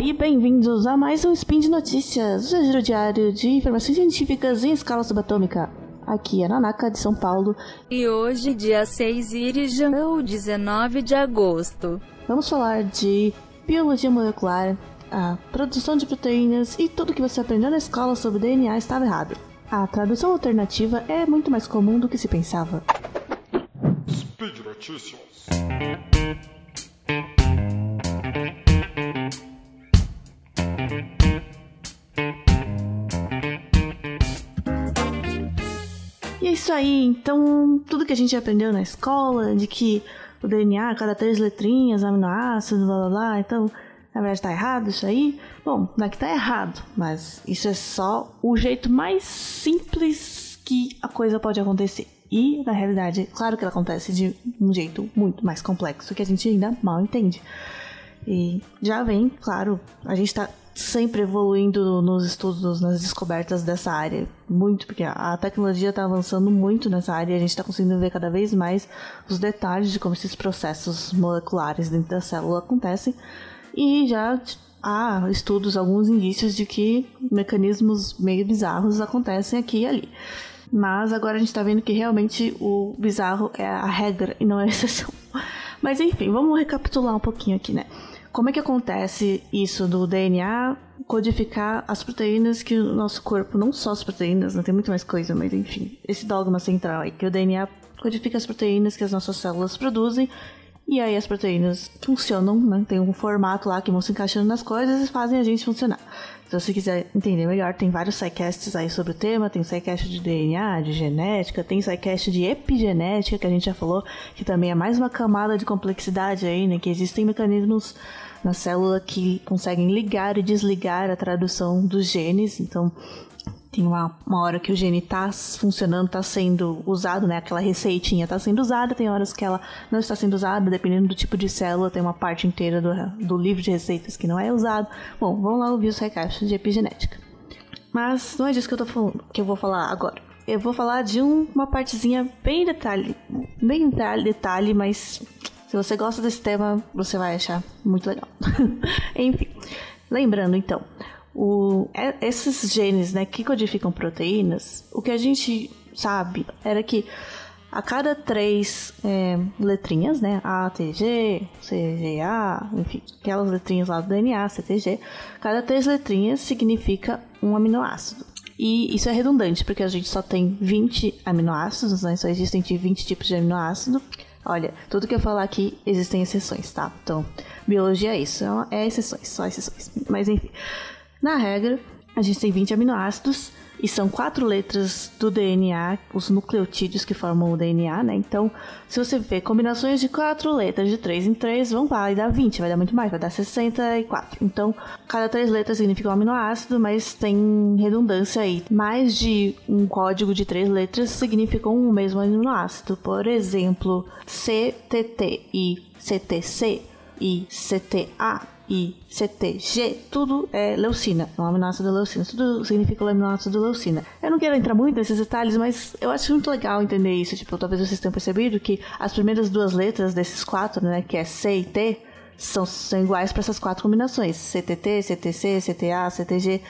[0.00, 4.62] E bem-vindos a mais um Spin de Notícias, o seu giro diário de informações científicas
[4.62, 5.68] em escala subatômica.
[6.06, 7.56] Aqui é Nanaka, de São Paulo.
[7.90, 12.00] E hoje, dia 6 Irijan, ou 19 de agosto.
[12.28, 13.34] Vamos falar de
[13.66, 14.76] biologia molecular,
[15.10, 19.36] a produção de proteínas e tudo que você aprendeu na escola sobre DNA estava errado.
[19.68, 22.84] A tradução alternativa é muito mais comum do que se pensava.
[24.08, 25.48] Speed Notícias.
[36.68, 40.02] Isso aí, então tudo que a gente aprendeu na escola, de que
[40.42, 43.70] o DNA, cada três letrinhas, aminoácidos, blá blá blá, então
[44.14, 45.40] na verdade tá errado isso aí?
[45.64, 50.90] Bom, não é que tá errado, mas isso é só o jeito mais simples que
[51.00, 52.06] a coisa pode acontecer.
[52.30, 56.26] E, na realidade, claro que ela acontece de um jeito muito mais complexo que a
[56.26, 57.40] gente ainda mal entende.
[58.26, 64.28] E já vem, claro, a gente tá sempre evoluindo nos estudos, nas descobertas dessa área.
[64.48, 68.12] Muito, porque a tecnologia está avançando muito nessa área e a gente está conseguindo ver
[68.12, 68.88] cada vez mais
[69.28, 73.12] os detalhes de como esses processos moleculares dentro da célula acontecem.
[73.76, 74.40] E já
[74.80, 80.08] há estudos, alguns indícios de que mecanismos meio bizarros acontecem aqui e ali.
[80.72, 84.58] Mas agora a gente está vendo que realmente o bizarro é a regra e não
[84.58, 85.12] a exceção.
[85.82, 87.84] Mas enfim, vamos recapitular um pouquinho aqui, né?
[88.38, 90.76] Como é que acontece isso do DNA
[91.08, 95.02] codificar as proteínas que o nosso corpo, não só as proteínas, não tem muito mais
[95.02, 97.66] coisa, mas enfim, esse dogma central aí, que o DNA
[98.00, 100.30] codifica as proteínas que as nossas células produzem
[100.86, 102.86] e aí as proteínas funcionam, né?
[102.88, 105.98] Tem um formato lá que vão se encaixando nas coisas e fazem a gente funcionar.
[106.46, 109.50] Então, se quiser entender melhor, tem vários sidecasts aí sobre o tema.
[109.50, 114.02] Tem sidecast de DNA, de genética, tem sidecast de epigenética, que a gente já falou,
[114.34, 116.78] que também é mais uma camada de complexidade aí, né?
[116.78, 117.94] Que existem mecanismos
[118.44, 122.60] na célula que conseguem ligar e desligar a tradução dos genes.
[122.60, 122.92] Então,
[123.70, 127.36] tem uma, uma hora que o gene está funcionando, está sendo usado, né?
[127.36, 129.60] Aquela receitinha está sendo usada, tem horas que ela
[129.90, 132.92] não está sendo usada, dependendo do tipo de célula, tem uma parte inteira do,
[133.24, 134.88] do livro de receitas que não é usado.
[135.20, 137.18] Bom, vamos lá ouvir os recaixas de epigenética.
[137.92, 140.20] Mas não é disso que eu tô falando, que eu vou falar agora.
[140.46, 143.14] Eu vou falar de um, uma partezinha bem detalhe,
[143.60, 143.90] bem
[144.24, 145.22] detalhe, mas
[145.68, 148.28] se você gosta desse tema, você vai achar muito legal.
[149.14, 149.48] Enfim,
[150.10, 150.82] lembrando então,
[151.34, 151.88] o,
[152.20, 157.04] esses genes né, que codificam proteínas, o que a gente sabe era que
[157.70, 163.88] a cada três é, letrinhas, né, A, T, G, C, G, A, enfim, aquelas letrinhas
[163.88, 164.98] lá do DNA, C, T, G,
[165.38, 168.24] cada três letrinhas significa um aminoácido.
[168.58, 173.04] E isso é redundante, porque a gente só tem 20 aminoácidos, né, só existem 20
[173.04, 174.00] tipos de aminoácido.
[174.48, 176.90] Olha, tudo que eu falar aqui existem exceções, tá?
[177.02, 177.22] Então,
[177.66, 179.90] biologia é isso, é exceções, só exceções.
[180.08, 180.48] Mas enfim.
[181.20, 181.78] Na regra,
[182.16, 187.52] a gente tem 20 aminoácidos e são quatro letras do DNA, os nucleotídeos que formam
[187.52, 188.14] o DNA, né?
[188.14, 188.50] Então,
[188.88, 192.60] se você vê combinações de quatro letras de 3 em 3, vão e dá 20,
[192.60, 194.44] vai dar muito mais, vai dar 64.
[194.44, 194.74] Então,
[195.06, 198.64] cada três letras significa um aminoácido, mas tem redundância aí.
[198.70, 202.96] Mais de um código de três letras significam um mesmo aminoácido.
[202.96, 206.82] Por exemplo, CTT e CTC
[207.20, 213.58] e CTA e CTG, tudo é leucina, é um aminoácido leucina, tudo significa o aminoácido
[213.58, 214.04] leucina.
[214.22, 217.56] Eu não quero entrar muito nesses detalhes, mas eu acho muito legal entender isso, tipo,
[217.56, 221.58] talvez vocês tenham percebido que as primeiras duas letras desses quatro, né, que é C
[221.58, 222.00] e T,
[222.36, 226.62] são, são iguais para essas quatro combinações, CTT, CTC, CTA, CTG.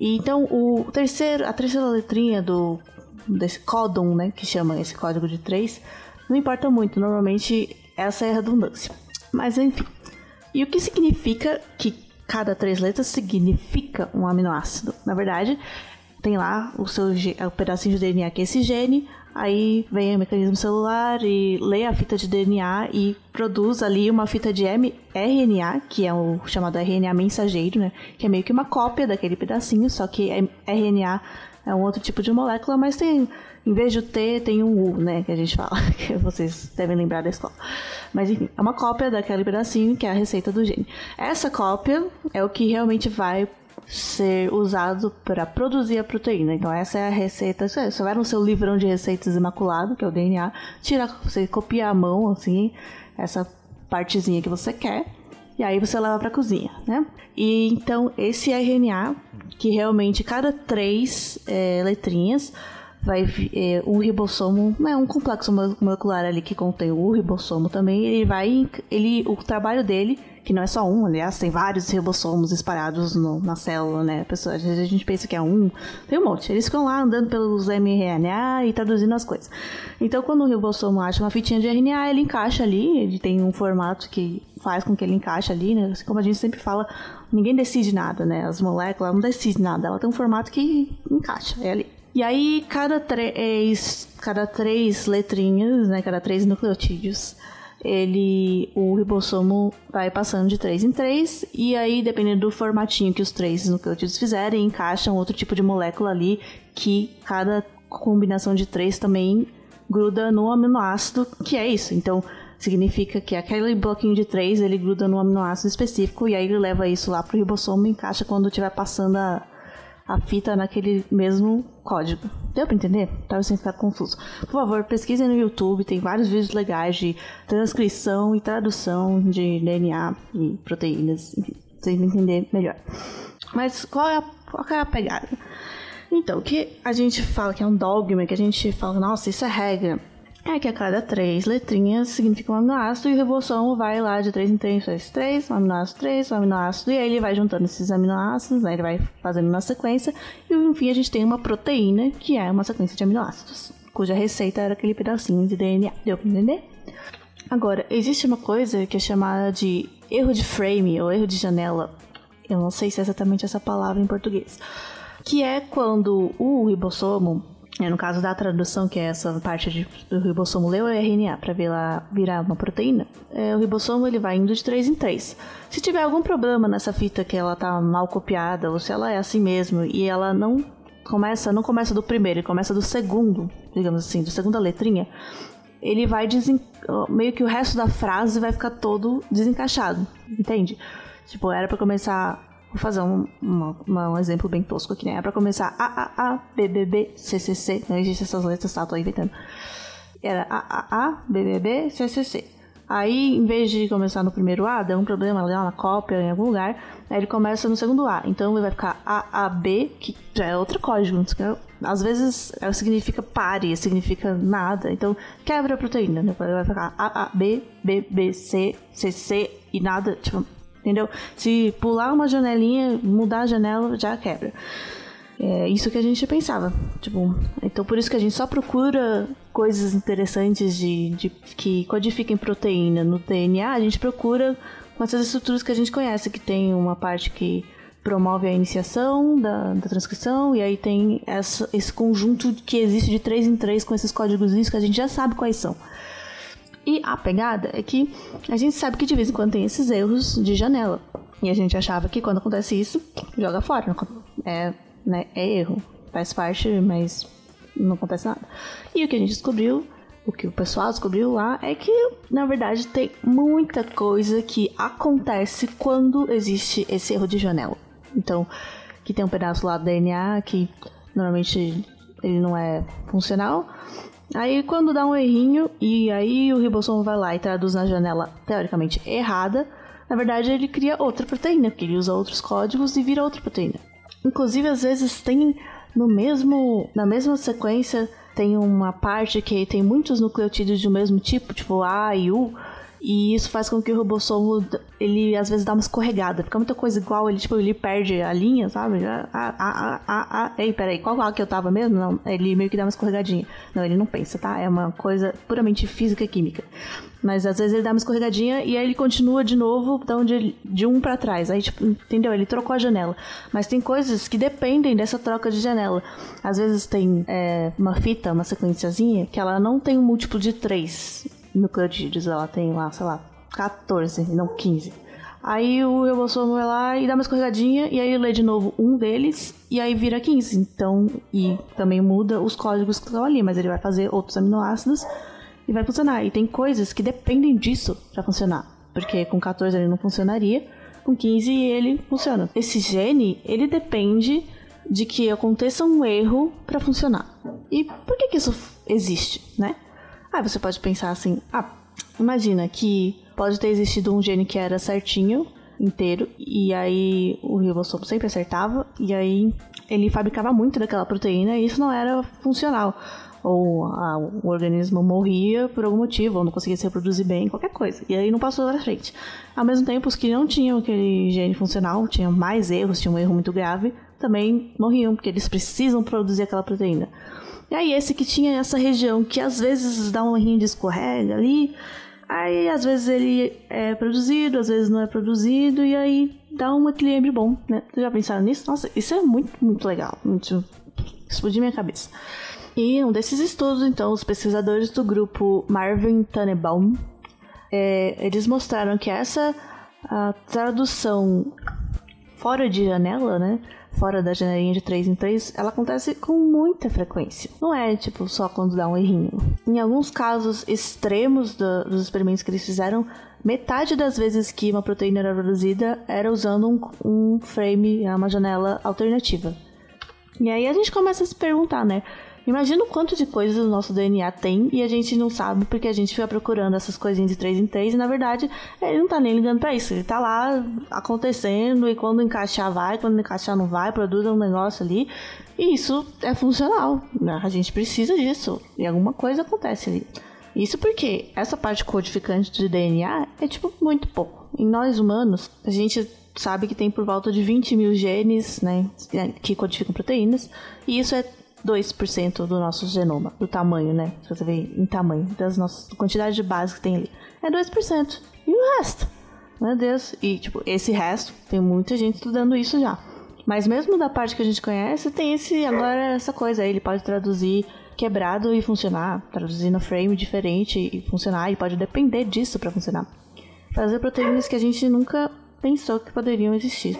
[0.00, 2.80] E então o terceiro, a terceira letrinha do
[3.28, 5.80] desse códon, né, que chama esse código de três,
[6.28, 8.92] não importa muito, normalmente essa é a redundância.
[9.32, 9.84] Mas enfim,
[10.54, 11.94] e o que significa que
[12.26, 14.94] cada três letras significa um aminoácido?
[15.04, 15.58] Na verdade,
[16.22, 17.06] tem lá o seu
[17.46, 21.84] o pedacinho de DNA que é esse gene, aí vem o mecanismo celular e lê
[21.84, 26.78] a fita de DNA e produz ali uma fita de mRNA, que é o chamado
[26.78, 27.92] RNA mensageiro, né?
[28.18, 30.30] Que é meio que uma cópia daquele pedacinho, só que
[30.66, 31.20] RNA
[31.64, 33.28] é um outro tipo de molécula, mas tem
[33.64, 35.22] em vez de T, tem um U, né?
[35.22, 37.54] Que a gente fala, que vocês devem lembrar da escola.
[38.12, 40.86] Mas enfim, é uma cópia daquele pedacinho que é a receita do gene.
[41.16, 42.04] Essa cópia
[42.34, 43.48] é o que realmente vai
[43.86, 46.54] ser usado para produzir a proteína.
[46.54, 47.68] Então essa é a receita.
[47.68, 51.88] Você vai no seu livrão de receitas imaculado, que é o DNA, tira, você copia
[51.88, 52.72] a mão assim,
[53.16, 53.46] essa
[53.88, 55.06] partezinha que você quer,
[55.62, 57.06] e aí você leva para cozinha, né?
[57.36, 59.14] E então esse RNA,
[59.60, 62.52] que realmente cada três é, letrinhas
[63.02, 68.24] vai é, o ribossomo é um complexo molecular ali que contém o ribossomo também ele
[68.24, 73.14] vai ele o trabalho dele que não é só um, aliás, tem vários ribossomos espalhados
[73.14, 74.24] no, na célula, né?
[74.24, 75.70] Pessoa, às vezes a gente pensa que é um,
[76.08, 76.50] tem um monte.
[76.50, 79.48] Eles ficam lá andando pelos mRNA e traduzindo as coisas.
[80.00, 83.52] Então, quando o ribossomo acha uma fitinha de RNA, ele encaixa ali, ele tem um
[83.52, 85.90] formato que faz com que ele encaixe ali, né?
[85.92, 86.88] Assim como a gente sempre fala,
[87.32, 88.44] ninguém decide nada, né?
[88.44, 91.86] As moléculas não decidem nada, ela tem um formato que encaixa, é ali.
[92.14, 96.02] E aí, cada três, cada três letrinhas, né?
[96.02, 97.36] Cada três nucleotídeos
[97.84, 103.20] ele o ribossomo vai passando de 3 em 3 e aí dependendo do formatinho que
[103.20, 106.38] os três nucleotídeos fizerem, encaixam outro tipo de molécula ali
[106.74, 109.46] que cada combinação de três também
[109.90, 111.92] gruda no aminoácido, que é isso.
[111.92, 112.24] Então,
[112.58, 116.88] significa que aquele bloquinho de três ele gruda no aminoácido específico e aí ele leva
[116.88, 119.42] isso lá pro ribossomo e encaixa quando estiver passando a,
[120.12, 122.28] a fita naquele mesmo código.
[122.54, 123.08] Deu pra entender?
[123.26, 124.18] Tava sem ficar confuso.
[124.40, 127.16] Por favor, pesquisem no YouTube, tem vários vídeos legais de
[127.46, 132.76] transcrição e tradução de DNA e proteínas, enfim, vocês entender melhor.
[133.54, 135.28] Mas qual é a, qual é a pegada?
[136.10, 139.30] Então, o que a gente fala que é um dogma, que a gente fala, nossa,
[139.30, 139.98] isso é regra
[140.44, 144.50] é que a cada três letrinhas significa um aminoácido e ribossomo vai lá de três
[144.50, 147.90] em três, faz três, um aminoácido três, um aminoácido, e aí ele vai juntando esses
[147.90, 150.12] aminoácidos, né, ele vai fazendo uma sequência,
[150.50, 154.60] e enfim a gente tem uma proteína que é uma sequência de aminoácidos, cuja receita
[154.60, 155.92] era aquele pedacinho de DNA.
[156.04, 156.64] Deu pra entender?
[157.48, 161.94] Agora, existe uma coisa que é chamada de erro de frame ou erro de janela.
[162.48, 164.58] Eu não sei se é exatamente essa palavra em português.
[165.22, 167.44] Que é quando o ribossomo
[167.80, 171.38] é, no caso da tradução, que é essa parte de, do ribossomo leu é RNA
[171.38, 171.54] para
[172.12, 175.36] virar uma proteína, é, o ribossomo ele vai indo de 3 em 3.
[175.70, 179.16] Se tiver algum problema nessa fita que ela tá mal copiada, ou se ela é
[179.16, 180.64] assim mesmo e ela não
[181.02, 185.08] começa, não começa do primeiro, ele começa do segundo, digamos assim, da segunda letrinha,
[185.80, 186.60] ele vai desen...
[187.08, 190.78] meio que o resto da frase vai ficar todo desencaixado, entende?
[191.26, 195.16] Tipo, era para começar Vou fazer um, uma, uma, um exemplo bem tosco aqui, né?
[195.16, 197.84] É pra começar A, A, A, B, B, B, C, C, C.
[197.86, 198.86] Não existe essas letras, tá?
[198.86, 199.30] Tô inventando.
[200.22, 202.44] Era A, A, A, B, B, B, C, C, C.
[202.88, 206.30] Aí, em vez de começar no primeiro A, deu um problema lá na cópia, em
[206.30, 206.76] algum lugar.
[207.08, 208.22] Aí ele começa no segundo A.
[208.24, 211.24] Então ele vai ficar A, A, B, que já é outro código.
[211.82, 214.90] Às vezes significa pare, significa nada.
[214.90, 216.22] Então quebra a proteína.
[216.22, 216.34] Né?
[216.38, 220.16] Vai ficar A, A, B, B, B, C, C, C e nada.
[220.16, 220.44] Tipo,
[220.82, 221.08] entendeu?
[221.36, 224.52] Se pular uma janelinha, mudar a janela, já quebra.
[225.40, 226.72] É isso que a gente pensava.
[227.00, 232.36] Tipo, então por isso que a gente só procura coisas interessantes de, de que codifiquem
[232.36, 234.56] proteína no DNA, a gente procura
[234.96, 237.64] com essas estruturas que a gente conhece, que tem uma parte que
[238.02, 243.18] promove a iniciação da, da transcrição, e aí tem essa, esse conjunto que existe de
[243.18, 245.76] 3 em 3 com esses códigos que a gente já sabe quais são.
[246.84, 248.12] E a pegada é que
[248.48, 251.00] a gente sabe que de vez em quando tem esses erros de janela.
[251.42, 253.00] E a gente achava que quando acontece isso,
[253.36, 253.96] joga fora.
[254.44, 254.72] É,
[255.04, 255.82] né, é erro.
[256.12, 257.26] Faz parte, mas
[257.76, 258.40] não acontece nada.
[258.94, 259.86] E o que a gente descobriu,
[260.26, 261.92] o que o pessoal descobriu lá, é que
[262.30, 267.76] na verdade tem muita coisa que acontece quando existe esse erro de janela.
[268.14, 268.46] Então,
[269.04, 270.68] que tem um pedaço lá do DNA que
[271.14, 271.84] normalmente
[272.22, 273.68] ele não é funcional
[274.34, 278.32] Aí quando dá um errinho e aí o ribossomo vai lá e traduz na janela
[278.46, 279.68] teoricamente errada,
[280.08, 283.74] na verdade ele cria outra proteína, porque ele usa outros códigos e vira outra proteína.
[284.24, 285.54] Inclusive às vezes tem
[285.94, 291.52] no mesmo na mesma sequência tem uma parte que tem muitos nucleotídeos do mesmo tipo,
[291.52, 292.54] tipo A e U,
[293.04, 294.64] e isso faz com que o ribossomo,
[295.00, 296.44] ele às vezes dá uma escorregada.
[296.44, 299.04] Fica muita coisa igual, ele tipo, ele perde a linha, sabe?
[299.04, 300.52] Ah, ah, ah, ah, ah.
[300.56, 301.98] Ei, peraí, qual lá que eu tava mesmo?
[301.98, 303.44] Não, ele meio que dá uma escorregadinha.
[303.74, 304.56] Não, ele não pensa, tá?
[304.56, 306.62] É uma coisa puramente física e química.
[307.20, 310.56] Mas às vezes ele dá uma escorregadinha e aí ele continua de novo de, onde,
[310.64, 311.50] de um para trás.
[311.50, 312.32] Aí, tipo, entendeu?
[312.32, 313.16] Ele trocou a janela.
[313.52, 316.00] Mas tem coisas que dependem dessa troca de janela.
[316.40, 320.52] Às vezes tem é, uma fita, uma sequenciazinha, que ela não tem um múltiplo de
[321.52, 322.26] 3 nucleotídeos.
[322.26, 323.20] Ela tem lá, sei lá,
[323.52, 324.92] 14, não 15.
[325.42, 328.96] Aí o ribossomo vai lá e dá uma escorregadinha, e aí lê de novo um
[328.96, 330.56] deles, e aí vira 15.
[330.56, 335.04] Então, e também muda os códigos que estão ali, mas ele vai fazer outros aminoácidos
[335.66, 336.24] e vai funcionar.
[336.24, 338.70] E tem coisas que dependem disso para funcionar.
[338.94, 340.64] Porque com 14 ele não funcionaria,
[341.02, 342.48] com 15 ele funciona.
[342.54, 344.44] Esse gene, ele depende
[344.88, 347.26] de que aconteça um erro para funcionar.
[347.70, 348.54] E por que que isso
[348.86, 349.74] existe, né?
[350.32, 351.68] Aí você pode pensar assim: ah,
[352.18, 355.46] imagina que pode ter existido um gene que era certinho
[355.78, 356.28] inteiro.
[356.38, 358.86] E aí o ribossomo sempre acertava.
[358.98, 359.52] E aí
[359.90, 362.96] ele fabricava muito daquela proteína e isso não era funcional.
[363.42, 367.70] Ou ah, o organismo morria por algum motivo, ou não conseguia se reproduzir bem, qualquer
[367.70, 368.04] coisa.
[368.08, 369.12] E aí não passou pra frente.
[369.56, 373.18] Ao mesmo tempo, os que não tinham aquele gene funcional, tinham mais erros, tinham um
[373.18, 377.08] erro muito grave, também morriam, porque eles precisam produzir aquela proteína.
[377.72, 381.34] E aí esse que tinha essa região que às vezes dá um rinho de escorrega
[381.34, 381.74] ali,
[382.28, 386.86] aí às vezes ele é produzido, às vezes não é produzido, e aí dá um
[386.86, 387.82] equilíbrio bom, né?
[387.90, 388.70] Vocês já pensaram nisso?
[388.70, 390.18] Nossa, isso é muito, muito legal.
[390.22, 390.62] Muito...
[391.26, 392.10] Explodiu minha cabeça.
[392.76, 396.94] E um desses estudos, então, os pesquisadores do grupo Marvin Tannenbaum,
[397.72, 399.54] é, eles mostraram que essa
[400.50, 401.46] tradução
[402.36, 403.58] fora de janela, né?
[403.92, 407.50] Fora da janelinha de 3 em 3, ela acontece com muita frequência.
[407.60, 409.30] Não é, tipo, só quando dá um errinho.
[409.66, 413.06] Em alguns casos extremos do, dos experimentos que eles fizeram,
[413.44, 418.80] metade das vezes que uma proteína era produzida era usando um, um frame, uma janela
[418.82, 419.54] alternativa.
[420.40, 422.02] E aí a gente começa a se perguntar, né?
[422.46, 425.86] Imagina o quanto de coisas o nosso DNA tem e a gente não sabe porque
[425.86, 429.08] a gente fica procurando essas coisinhas de 3 em 3 e na verdade ele não
[429.08, 429.94] tá nem ligando pra isso.
[429.94, 434.84] Ele tá lá acontecendo e quando encaixar vai, quando encaixar não vai, produz um negócio
[434.84, 435.08] ali.
[435.56, 437.40] E isso é funcional, né?
[437.42, 440.06] A gente precisa disso e alguma coisa acontece ali.
[440.54, 444.46] Isso porque essa parte codificante de DNA é tipo muito pouco.
[444.58, 448.86] Em nós humanos, a gente sabe que tem por volta de 20 mil genes, né,
[449.42, 450.50] que codificam proteínas,
[450.86, 451.24] e isso é
[451.66, 454.12] 2% do nosso genoma, do tamanho, né?
[454.22, 457.10] Se você ver em tamanho, das nossas quantidade de base que tem ali.
[457.42, 458.20] É 2%.
[458.46, 459.06] E o resto?
[459.60, 460.14] Meu Deus.
[460.20, 462.98] E, tipo, esse resto, tem muita gente estudando isso já.
[463.46, 466.80] Mas mesmo da parte que a gente conhece, tem esse agora essa coisa aí, ele
[466.80, 467.64] pode traduzir
[467.96, 473.06] quebrado e funcionar, traduzir no frame diferente e funcionar, e pode depender disso para funcionar.
[473.74, 476.98] Fazer proteínas que a gente nunca pensou que poderiam existir.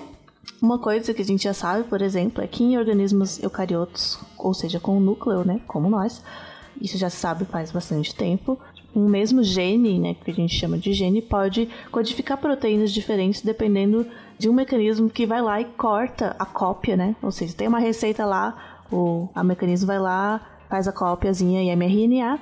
[0.63, 4.55] Uma coisa que a gente já sabe, por exemplo, é que em organismos eucariotos, ou
[4.55, 6.23] seja, com núcleo, né, como nós,
[6.81, 8.57] isso já se sabe faz bastante tempo,
[8.95, 14.07] um mesmo gene, né, que a gente chama de gene, pode codificar proteínas diferentes dependendo
[14.39, 17.17] de um mecanismo que vai lá e corta a cópia, né?
[17.21, 21.75] Ou seja, tem uma receita lá, o a mecanismo vai lá, faz a cópiazinha em
[21.77, 22.39] mRNA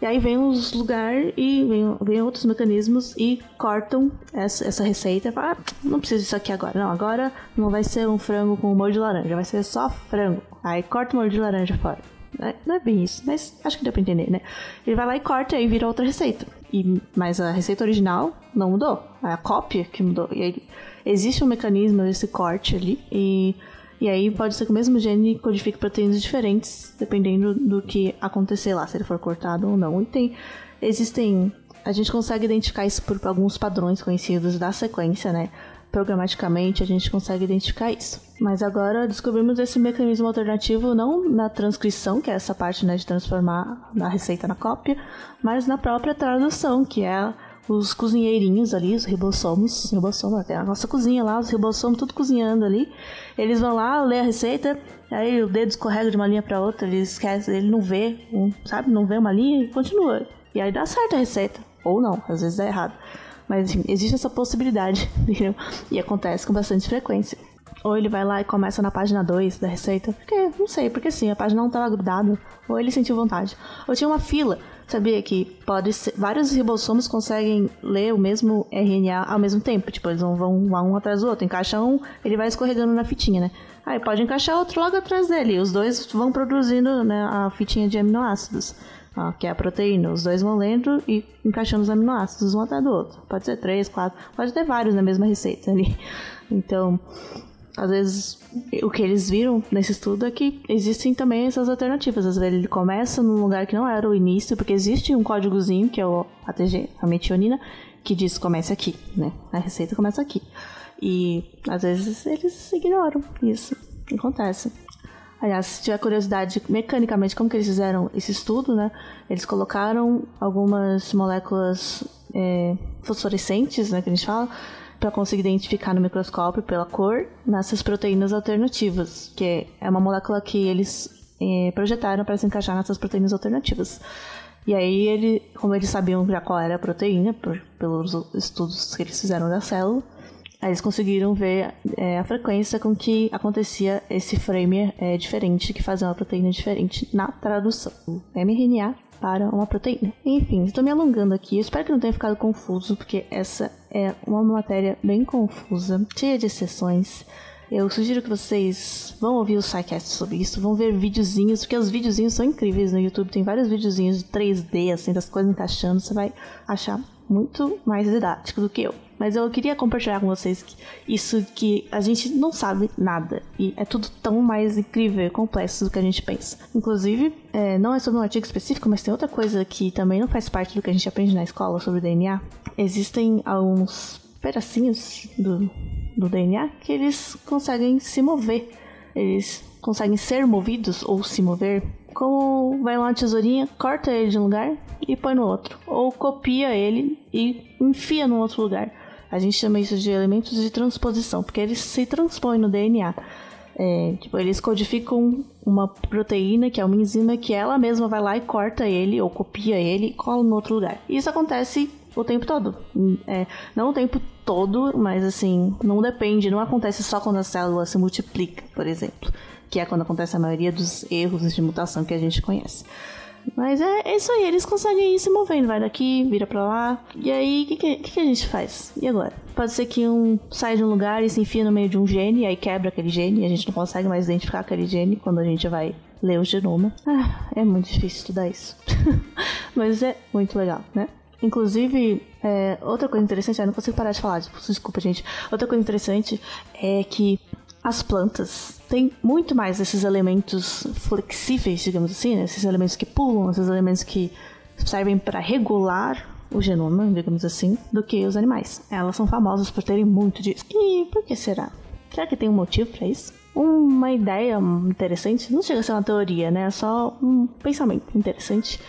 [0.00, 5.32] e aí vem os lugares e vem, vem, outros mecanismos e cortam essa, essa receita.
[5.32, 6.78] Fala, ah, não precisa disso aqui agora.
[6.78, 10.42] Não, agora não vai ser um frango com molho de laranja, vai ser só frango.
[10.62, 11.98] Aí corta o molho de laranja fora.
[12.38, 14.42] É, não é bem isso, mas acho que deu pra entender, né?
[14.86, 16.46] Ele vai lá e corta e vira outra receita.
[16.70, 19.02] E, mas a receita original não mudou.
[19.24, 20.28] É a cópia que mudou.
[20.30, 20.62] E aí
[21.06, 23.00] existe um mecanismo desse corte ali.
[23.10, 23.54] E
[24.00, 28.74] e aí pode ser que o mesmo gene codifique proteínas diferentes, dependendo do que acontecer
[28.74, 30.02] lá, se ele for cortado ou não.
[30.02, 30.36] E tem.
[30.80, 31.52] Existem.
[31.84, 35.50] A gente consegue identificar isso por alguns padrões conhecidos da sequência, né?
[35.90, 38.20] Programaticamente a gente consegue identificar isso.
[38.40, 43.06] Mas agora descobrimos esse mecanismo alternativo não na transcrição, que é essa parte né, de
[43.06, 44.96] transformar a receita na cópia,
[45.42, 47.32] mas na própria tradução, que é
[47.68, 49.92] os cozinheirinhos ali, os ribossomos,
[50.38, 52.88] até a nossa cozinha lá, os ribossomos tudo cozinhando ali.
[53.36, 54.78] Eles vão lá, ler a receita,
[55.10, 58.18] aí o dedo escorrega de uma linha para outra, ele esquece, ele não vê,
[58.64, 60.26] sabe, não vê uma linha e continua.
[60.54, 62.94] E aí dá certo a receita, ou não, às vezes dá errado.
[63.48, 65.54] Mas enfim, existe essa possibilidade, entendeu?
[65.90, 67.38] E acontece com bastante frequência.
[67.84, 71.10] Ou ele vai lá e começa na página 2 da receita, porque, não sei, porque
[71.10, 73.56] sim, a página não estava grudada, ou ele sentiu vontade.
[73.86, 79.24] Ou tinha uma fila, Sabia que pode ser, vários ribossomos conseguem ler o mesmo RNA
[79.24, 79.90] ao mesmo tempo.
[79.90, 81.44] Tipo, eles vão, vão um atrás do outro.
[81.44, 83.50] Encaixa um, ele vai escorregando na fitinha, né?
[83.84, 85.58] Aí pode encaixar outro logo atrás dele.
[85.58, 88.76] Os dois vão produzindo né, a fitinha de aminoácidos,
[89.16, 90.12] ó, que é a proteína.
[90.12, 93.20] Os dois vão lendo e encaixando os aminoácidos um atrás do outro.
[93.28, 95.96] Pode ser três, quatro, pode ter vários na mesma receita ali.
[96.48, 96.96] Então,
[97.76, 98.38] às vezes
[98.82, 102.24] o que eles viram nesse estudo é que existem também essas alternativas.
[102.24, 105.88] Às vezes ele começa num lugar que não era o início, porque existe um códigozinho,
[105.88, 107.60] que é o ATG, a metionina,
[108.02, 109.30] que diz comece aqui, né?
[109.52, 110.42] A receita começa aqui.
[111.00, 113.76] E às vezes eles ignoram isso.
[114.12, 114.72] Acontece.
[115.40, 118.90] Aliás, se tiver curiosidade mecanicamente como que eles fizeram esse estudo, né?
[119.28, 122.02] Eles colocaram algumas moléculas
[122.34, 124.48] é, fosforescentes, né, que a gente fala,
[124.98, 130.66] para conseguir identificar no microscópio pela cor nessas proteínas alternativas, que é uma molécula que
[130.66, 131.10] eles
[131.40, 134.00] eh, projetaram para se encaixar nessas proteínas alternativas.
[134.66, 139.02] E aí, ele, como eles sabiam já qual era a proteína, por, pelos estudos que
[139.02, 140.02] eles fizeram da célula,
[140.60, 145.82] Aí eles conseguiram ver é, a frequência com que acontecia esse frame é, diferente, que
[145.82, 147.92] fazia uma proteína diferente na tradução.
[148.06, 150.12] O mRNA para uma proteína.
[150.24, 151.56] Enfim, estou me alongando aqui.
[151.56, 156.38] Eu espero que não tenha ficado confuso, porque essa é uma matéria bem confusa, cheia
[156.38, 157.24] de exceções.
[157.70, 161.90] Eu sugiro que vocês vão ouvir o SciCast sobre isso, vão ver videozinhos, porque os
[161.90, 163.30] videozinhos são incríveis no YouTube.
[163.30, 166.00] Tem vários videozinhos de 3D, assim, das coisas encaixando.
[166.00, 166.32] Você vai
[166.68, 168.94] achar muito mais didático do que eu.
[169.18, 170.76] Mas eu queria compartilhar com vocês que
[171.08, 173.42] isso que a gente não sabe nada.
[173.58, 176.58] E é tudo tão mais incrível e complexo do que a gente pensa.
[176.74, 180.28] Inclusive, é, não é sobre um artigo específico, mas tem outra coisa que também não
[180.28, 182.40] faz parte do que a gente aprende na escola sobre DNA.
[182.76, 185.70] Existem alguns pedacinhos do,
[186.16, 188.70] do DNA que eles conseguem se mover.
[189.14, 191.82] Eles conseguem ser movidos ou se mover
[192.16, 194.74] como vai lá uma tesourinha, corta ele de um lugar
[195.06, 195.78] e põe no outro.
[195.86, 198.90] Ou copia ele e enfia no outro lugar.
[199.30, 203.14] A gente chama isso de elementos de transposição, porque eles se transpõem no DNA.
[203.78, 208.36] É, tipo, eles codificam uma proteína, que é uma enzima, que ela mesma vai lá
[208.36, 210.98] e corta ele, ou copia ele e cola no outro lugar.
[211.08, 212.74] Isso acontece o tempo todo.
[213.26, 217.84] É, não o tempo todo, mas assim, não depende, não acontece só quando a célula
[217.84, 219.30] se multiplica, por exemplo.
[219.68, 222.84] Que é quando acontece a maioria dos erros de mutação que a gente conhece.
[223.54, 227.04] Mas é, é, isso aí, eles conseguem ir se movendo, vai daqui, vira pra lá.
[227.14, 228.92] E aí, o que, que, que, a gente faz?
[229.00, 229.32] E agora?
[229.54, 232.06] Pode ser que um saia de um lugar e se enfia no meio de um
[232.06, 235.16] gene, e aí quebra aquele gene, e a gente não consegue mais identificar aquele gene
[235.16, 236.92] quando a gente vai ler o genoma.
[237.06, 238.76] Ah, é muito difícil estudar isso.
[239.74, 241.08] Mas é muito legal, né?
[241.42, 245.24] Inclusive, é, outra coisa interessante, eu não consigo parar de falar, desculpa, gente.
[245.52, 246.40] Outra coisa interessante
[246.74, 247.38] é que
[247.86, 252.42] as plantas têm muito mais esses elementos flexíveis, digamos assim, né?
[252.42, 254.32] esses elementos que pulam, esses elementos que
[254.84, 258.82] servem para regular o genoma, digamos assim, do que os animais.
[258.90, 260.64] Elas são famosas por terem muito disso.
[260.68, 261.70] E por que será?
[262.10, 263.32] Será que tem um motivo para isso?
[263.54, 266.62] Uma ideia interessante, não chega a ser uma teoria, né?
[266.62, 268.80] É só um pensamento interessante.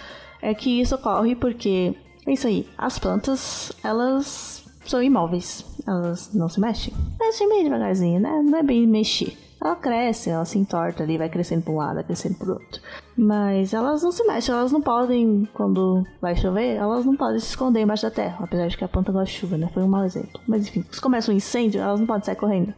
[0.41, 1.93] É que isso ocorre porque,
[2.25, 4.56] é isso aí, as plantas, elas
[4.89, 5.65] são imóveis.
[5.85, 6.93] Elas não se mexem.
[7.19, 8.41] Mexem bem devagarzinho, né?
[8.43, 9.37] Não é bem mexer.
[9.59, 12.81] Ela cresce, ela se entorta ali, vai crescendo para um lado, vai crescendo para outro.
[13.17, 17.47] Mas elas não se mexem, elas não podem, quando vai chover, elas não podem se
[17.47, 18.37] esconder embaixo da terra.
[18.39, 19.69] Apesar de que a planta gosta de chuva, né?
[19.73, 20.39] Foi um mau exemplo.
[20.47, 22.73] Mas enfim, se começa um incêndio, elas não podem sair correndo.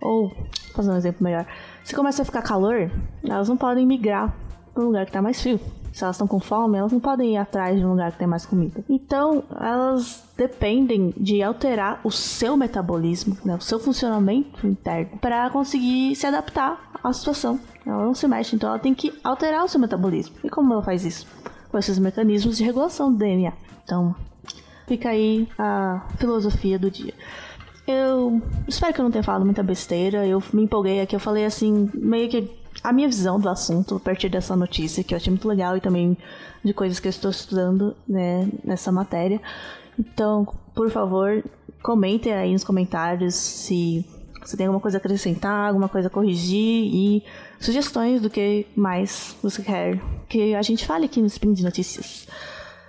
[0.00, 0.32] Ou,
[0.74, 1.46] fazer um exemplo melhor,
[1.84, 2.90] se começa a ficar calor,
[3.24, 4.34] elas não podem migrar
[4.72, 5.60] para um lugar que está mais frio
[5.92, 8.26] se elas estão com fome, elas não podem ir atrás de um lugar que tem
[8.26, 8.84] mais comida.
[8.88, 16.14] Então, elas dependem de alterar o seu metabolismo, né, o seu funcionamento interno, para conseguir
[16.14, 17.58] se adaptar à situação.
[17.84, 20.36] Ela não se mexe, então ela tem que alterar o seu metabolismo.
[20.44, 21.26] E como ela faz isso?
[21.70, 23.52] Com esses mecanismos de regulação do DNA.
[23.84, 24.14] Então,
[24.86, 27.14] fica aí a filosofia do dia.
[27.86, 30.26] Eu espero que eu não tenha falado muita besteira.
[30.26, 31.16] Eu me empolguei aqui.
[31.16, 35.14] Eu falei assim, meio que a minha visão do assunto a partir dessa notícia, que
[35.14, 36.16] eu achei muito legal, e também
[36.64, 39.40] de coisas que eu estou estudando né, nessa matéria.
[39.98, 41.44] Então, por favor,
[41.82, 44.04] comentem aí nos comentários se
[44.42, 47.22] você tem alguma coisa a acrescentar, alguma coisa a corrigir e
[47.58, 52.26] sugestões do que mais você quer que a gente fale aqui no Spin de Notícias.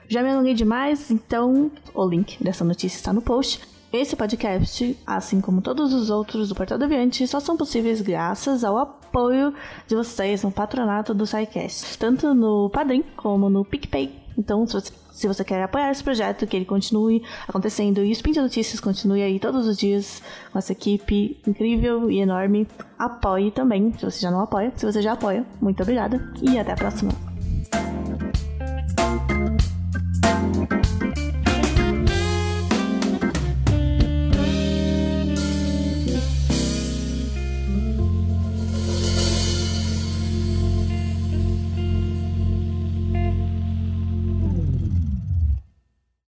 [0.07, 3.61] Já me alonguei demais, então o link dessa notícia está no post.
[3.93, 8.77] Esse podcast, assim como todos os outros do Portal Deviante, só são possíveis graças ao
[8.77, 9.53] apoio
[9.85, 14.21] de vocês no patronato do SciCast, tanto no Padrim como no PicPay.
[14.37, 18.11] Então, se você, se você quer apoiar esse projeto, que ele continue acontecendo e o
[18.13, 20.23] Spin de Notícias continue aí todos os dias
[20.53, 22.65] com essa equipe incrível e enorme,
[22.97, 24.71] apoie também, se você já não apoia.
[24.77, 27.30] Se você já apoia, muito obrigada e até a próxima.